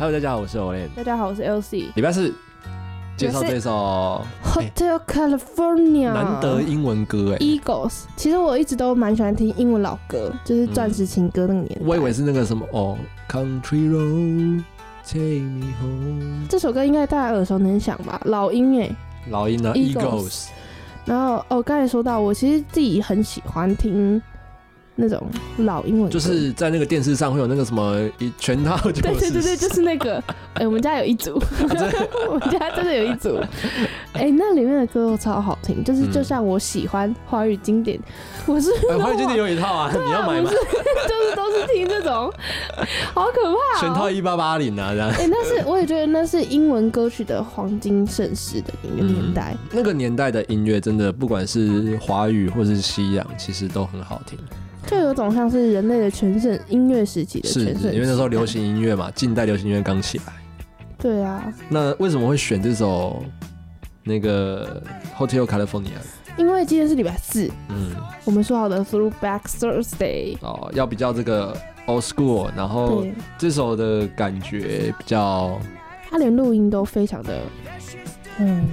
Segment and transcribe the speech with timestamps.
[0.00, 0.88] Hello，大家好，我是 Olen。
[0.94, 1.86] 大家好，我是 LC。
[1.96, 2.32] 礼拜四
[3.16, 7.38] 介绍这首 Hotel California，难得英文歌哎。
[7.38, 8.02] Eagles。
[8.14, 11.80] 其实我一直都蛮喜欢听英文老歌，就是钻石情歌那个年代。
[11.84, 12.96] 我以为是那个什么哦
[13.28, 14.62] ，Country Road
[15.04, 16.46] Take Me Home。
[16.48, 18.20] 这首歌应该大家耳熟能详吧？
[18.26, 18.88] 老鹰哎。
[19.30, 20.46] 老鹰呢 Eagles？Eagles。
[21.06, 24.22] 然后哦，刚才说到，我其实自己很喜欢听
[25.00, 25.22] 那种
[25.58, 30.22] 老英文，就是在那个电视上会有那个什么一全套就 是对对对对，就是那个。
[30.58, 33.38] 哎、我们家有一组， 我们家真的有一组。
[34.12, 37.96] 哎、那里面的歌都超好听，就是嗯就像我喜欢华语经典，
[38.44, 42.28] 我是哎华语经典有一套啊，你要买吗就是都是听这种，
[43.14, 43.80] 好可怕、哦。
[43.80, 45.08] 全套一八八零啊，这样。
[45.10, 49.56] 哎、那是我也觉得那是英文歌曲的黄金盛世的一个年代。
[49.70, 54.36] 那个年代的音乐真的，不管是华语或是西洋，其实都很好听。
[54.86, 58.44] 就有种像是人类的全盛音乐时期的是全盛，因为那时候流。
[58.46, 60.32] 行音乐嘛， 近代流行音乐刚起来。
[60.98, 63.22] 对啊，那为什么会选这首
[64.02, 64.82] 那个
[65.16, 65.98] Hotel California？
[66.38, 67.90] 因为今天是礼拜四，嗯，
[68.24, 70.38] 我们说好的 Throwback Thursday。
[70.40, 71.54] 哦，要比较这个
[71.86, 75.60] old school，然后对，这首的感觉比较，
[76.10, 77.40] 他连录音都非常的，
[78.38, 78.66] 嗯，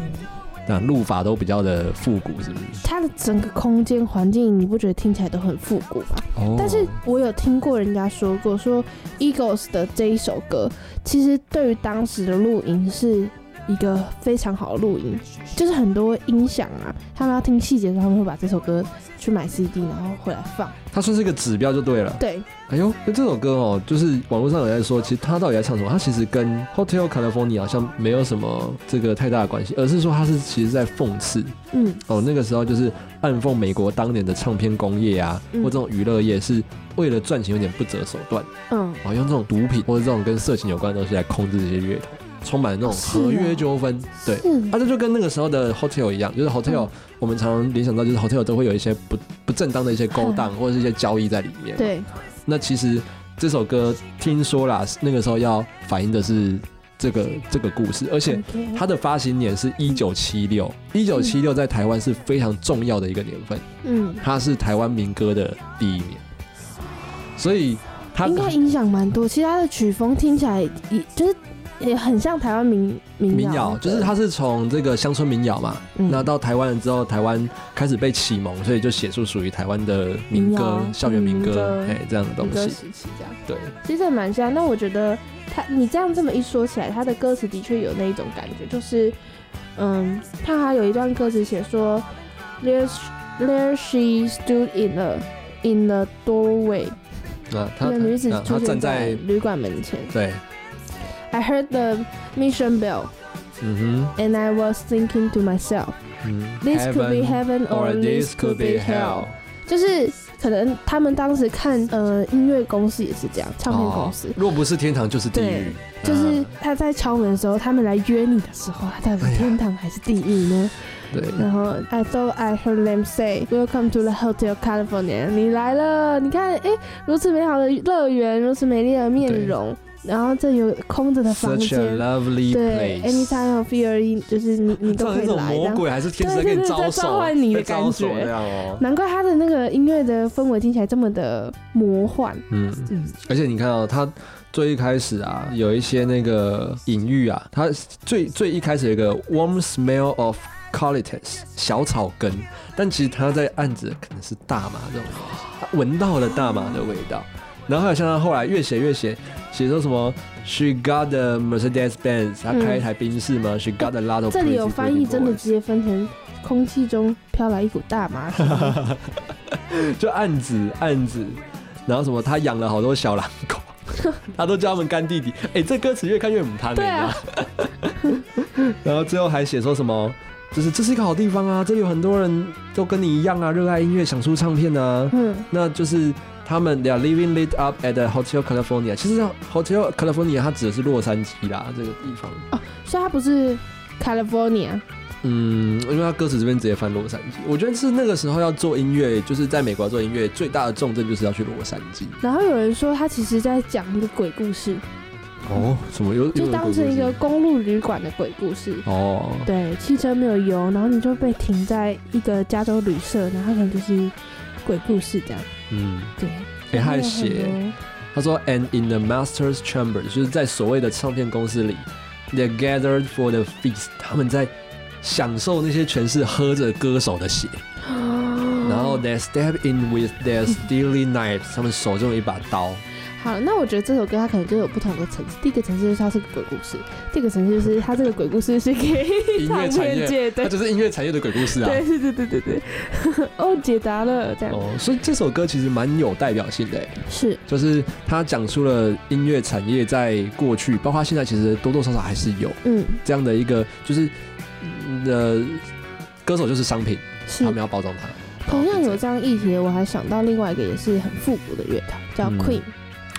[0.67, 2.65] 那录法都比较的复古，是不是？
[2.83, 6.15] 它的整个空间环境，你不觉得听起来都很复古吗？
[6.37, 8.83] 哦但是我有听过人家说过，说
[9.19, 10.69] Eagles 的这一首歌，
[11.03, 13.27] 其实对于当时的录音是
[13.67, 15.17] 一个非常好的录音，
[15.55, 18.83] 就是很多音响啊，他们要听细节的时候，他们会把这首歌
[19.17, 20.69] 去买 CD，然后回来放。
[20.91, 22.15] 它算是一个指标就对了。
[22.19, 25.89] 对，哎呦，那这首歌哦，就是网络上有在说，其实他到底在唱什么？
[25.89, 32.89] 他其实跟 Hotel California 好像没有什么这个太大的关系，而是说他是其实在讽刺嗯，哦，那个时候就是
[33.21, 36.63] 暗讽美国当年的唱片工业啊，嗯或这种娱乐业是
[36.95, 38.41] 为了赚钱有点不择手段。
[38.71, 42.09] 嗯，哦，用这种毒品或者这种跟色情有关的东西来控制这些乐团，
[42.45, 44.01] 充满那种合约纠纷。
[44.25, 44.47] 对，是。
[44.71, 46.89] 啊，这就跟那个时候的 hotel 一样，就是 hotel，、嗯。
[47.17, 52.01] 我们常常联想到就是 hotel 都会有一些不不正当的一些勾当或者是一些交易在里面。，对，
[52.43, 53.01] 那其实
[53.37, 56.59] 这首歌听说啦，那个时候要反映的是
[56.99, 58.43] 这个这个故事，而且
[58.77, 66.09] 它的发行年是一九七六，一九七六在台湾是非常重要的一个年份，嗯，它是台湾民歌的第一年，
[67.37, 67.77] 所以
[68.13, 69.27] 它应该影响蛮多。
[69.27, 71.35] 其实他的曲风听起来也就是
[71.79, 82.69] 也很像台湾民民民谣谣，就是的它是从这个乡村民谣嘛，嗯那到台湾了之后，台湾开始被启蒙，所以就写出属于台湾的民歌民、校园民歌哎，这样的东西。
[82.69, 83.35] 时期这样。
[83.47, 84.53] 对，其实蛮像。
[84.53, 85.17] 那我觉得
[85.53, 89.11] 他，你这样这么一说起来，他的歌词的确有那一种感觉，就是，
[89.77, 92.01] 嗯，他还有一段歌词写说
[92.63, 92.89] ，There
[93.39, 95.17] there she stood in the
[95.63, 96.87] in the doorway，
[97.51, 99.99] 那他那个女子出现站在旅馆门前。
[100.13, 100.31] 对，
[101.35, 102.05] I heard the
[102.37, 103.07] mission bell
[103.61, 105.93] 嗯 and I was thinking to myself,
[106.63, 109.25] this could be heaven or this could be hell。
[109.67, 110.09] 就是
[110.41, 114.27] 可能他们当时看呃音乐公司也是这样，唱片公司。
[114.29, 120.69] 哦若不是天堂就是地狱，就是啊他在敲门的时候，他们来约你的时候，他到底天堂还是地狱呢？
[121.13, 126.69] 对，然后 I thought I heard them say, "Welcome to the Hotel California." 你来了，你看，哎，
[127.05, 129.75] 如此美好的乐园，如此美丽的面容，
[130.07, 133.11] 然后这有空着的房 Such a 间，lovely 对 place。
[133.11, 135.35] ，anytime of fear，就是你你都可以来。
[135.35, 138.77] 然后魔鬼还是天使在召唤你的感觉。
[138.79, 142.37] 难怪他的那个音乐的氛围听起来这么的魔幻。
[142.51, 144.07] 嗯，嗯，而且你看哦，他
[144.51, 147.69] 最一开始啊，有一些那个隐喻啊，它
[148.05, 150.37] 最最一开始有一个 warm smell of
[150.71, 152.31] colitis 小草根，
[152.75, 155.07] 但其实它在暗指的可能是大麻这种
[155.79, 157.23] 闻到了大麻的味道。
[157.67, 159.17] 然后还有像他后来越写越写，
[159.51, 160.13] 写说什么
[160.45, 166.07] She got the Mercedes Benz，他开一台宾士嘛、s h e got a lot of 这里有翻译真的直接分成
[166.43, 168.31] 空气中飘来一股大麻。
[169.97, 171.25] 就暗指暗指，
[171.87, 173.57] 然后什么他养了好多小狼狗，
[174.37, 175.33] 他都叫他们干弟弟。
[175.53, 177.11] 哎、这歌词越看越母汤，对啊。
[178.83, 180.11] 然后最后还写说什么，
[180.53, 185.09] 就是这是一个好地方啊，这里有很多人都跟你一样啊，热爱音乐，想出唱片啊。
[185.13, 186.13] 嗯，那就是
[186.45, 188.95] 他们 they are living lit up at the Hotel California。
[188.95, 189.21] 其实
[189.51, 192.31] Hotel California 它指的是洛杉矶啦，这个地方。
[192.51, 193.57] 哦所以它不是
[193.99, 194.79] California，
[195.23, 202.03] 嗯，因为他歌词这边直接翻洛杉矶，我觉得是那个时候要做音乐，就是在美国做音乐最大的重镇就是要去洛杉矶。
[202.21, 204.75] 然后有人说他其实在讲一个鬼故事，
[205.49, 208.75] 哦，什么又就当成一个公路旅馆的鬼故事。
[208.85, 214.11] 哦，对，汽车没有油，然后你就被停在一个加州旅社，然后可能就是
[214.65, 215.41] 鬼故事这样。
[215.71, 216.29] 嗯，对，
[216.71, 217.45] 哎、他还写
[218.13, 221.75] 他说，and in the master's chamber，就是在所谓的唱片公司里
[222.33, 224.47] ，they gathered for the feast，他们在
[225.01, 227.47] 享受那些全是喝着歌手的血，
[228.69, 232.73] 然后 they step in with their steely knives，他们手中有一把刀。
[233.25, 235.35] 好，那我觉得这首歌它可能就有不同的层次。
[235.41, 236.77] 第一个层次就是它是个鬼故事，
[237.11, 239.03] 第二个层次就是它这个鬼故事是给
[239.39, 240.43] 音唱乐产业，的。
[240.43, 241.67] 它就是音乐产业的鬼故事啊。
[241.67, 254.07] 对对对对对对，哦，解答了，这样、哦，所以这首歌其实蛮有代表性的欸，是就是它讲出了音乐产业在过去，包括现在，其实多多少少还是有嗯这样的一个，就是
[254.61, 255.43] 嗯呃，
[256.23, 256.95] 歌手就是商品，
[257.25, 258.07] 是他们要包装它。
[258.47, 262.61] 同样有这样议题的，我还想到另外一个也是很复古的乐团，叫嗯 Queen。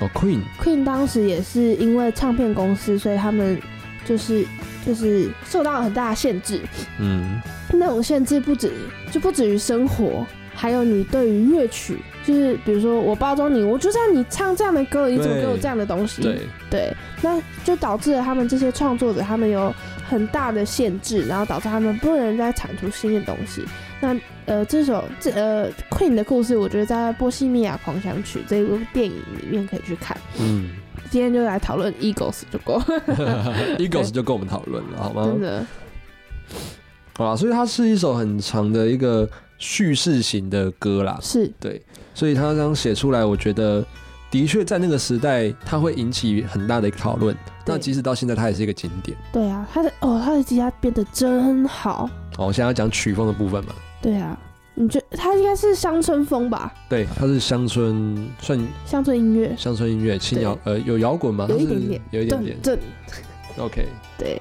[0.00, 3.58] 哦，Queen，Queen 当时也是因为唱片公司，所以他们
[4.04, 4.44] 就是
[4.84, 6.60] 就是受到了很大的限制。
[6.98, 7.40] 嗯，
[7.72, 8.72] 那种限制不止
[9.10, 16.22] 就不止于生活，还有你对于乐曲，就是比如说我包装你，我就是要你唱这样的歌，你怎么对给我这样的东西？
[16.22, 19.74] 对，对，那就导致了他们这些创作者，他们有
[20.06, 23.64] 很大的限制，然后导致他们不能再产出新的东西。
[24.00, 24.16] 那
[24.46, 30.16] 呃，这首这呃 Queen 的故事，我觉得在《波西米亚狂想曲》这一部电影里面可以去看。
[30.38, 30.70] 嗯
[31.08, 32.80] 今天就来讨论 Eagles 就够，，
[33.78, 35.40] Eagles 就够我们讨论了，好吗 真？
[35.40, 35.66] 的
[37.16, 41.80] 好啦，所以它是一首很长的一个叙事型的歌啦，是对，
[42.12, 43.84] 所以他刚写出来，我觉得
[44.32, 47.34] 的确在那个时代，它会引起很大的一个讨论。
[47.64, 49.16] 那对即使到现在，它也是一个经典。
[49.32, 53.72] 对啊，他的哦，他的吉他变得真好，哦，我现在要讲曲风的部分嘛，
[54.06, 54.38] 对啊，
[54.74, 56.72] 你觉他应该是乡村风吧？
[56.88, 61.44] 对，他是乡村，算乡村音乐，乡村音乐，轻摇，呃，有摇滚吗？
[61.50, 62.56] 有一点点，有一点点。
[62.62, 62.78] 对
[63.58, 63.84] ，OK，
[64.16, 64.40] 对。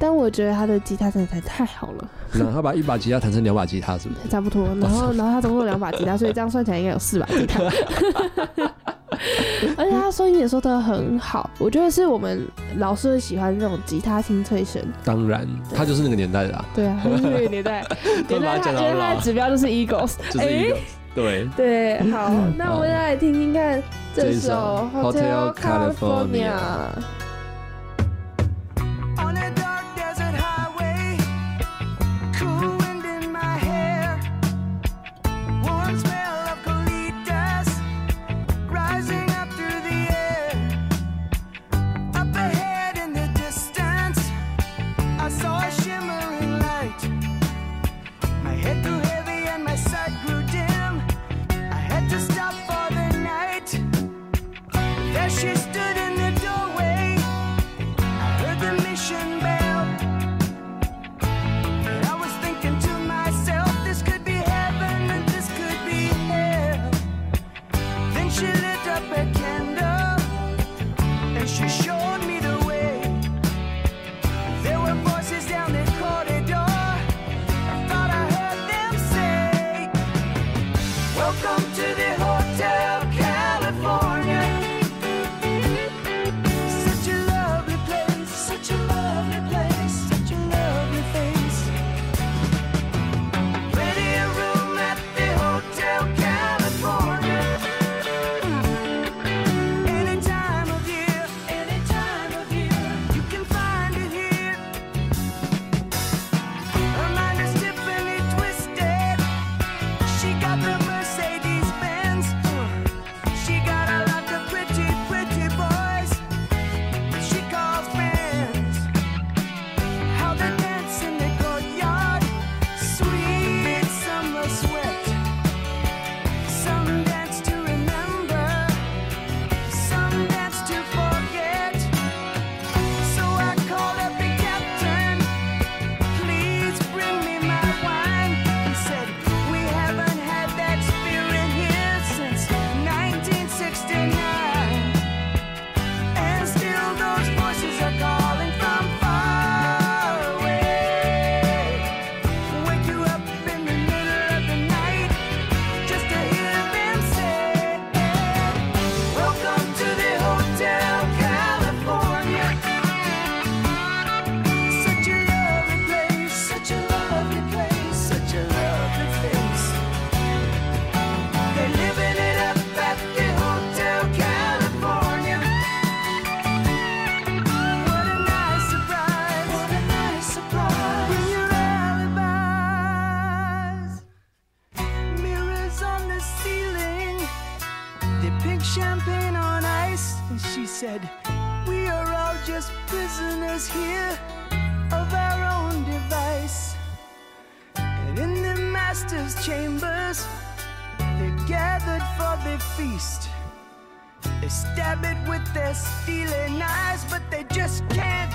[0.00, 4.26] 但我觉得他的吉他真的太太好了， 那他把一把吉他弹成两把吉他，是不是？
[4.30, 4.66] 差不多。
[4.80, 7.62] 然后，然后他总共有两把吉他，所以这样算起来应该有四把吉他。
[9.76, 14.82] 而且他声音也说的很好，我觉得是我们老师会喜欢那种吉他清脆声。
[15.04, 17.84] 当然，他就是那个年代的啦，对啊， 他是那个年代，
[18.28, 20.14] 突然把它原来他讲得他的指标就是 Eagles。
[20.30, 20.76] 就是 Eagles
[21.14, 21.48] 对。
[21.56, 23.82] 对，好，那我们再来听听看
[24.14, 26.52] 这首 Hotel California
[199.34, 200.26] chambers,
[200.98, 203.28] they're gathered for the feast.
[204.40, 208.32] They stab it with their steely knives, but they just can't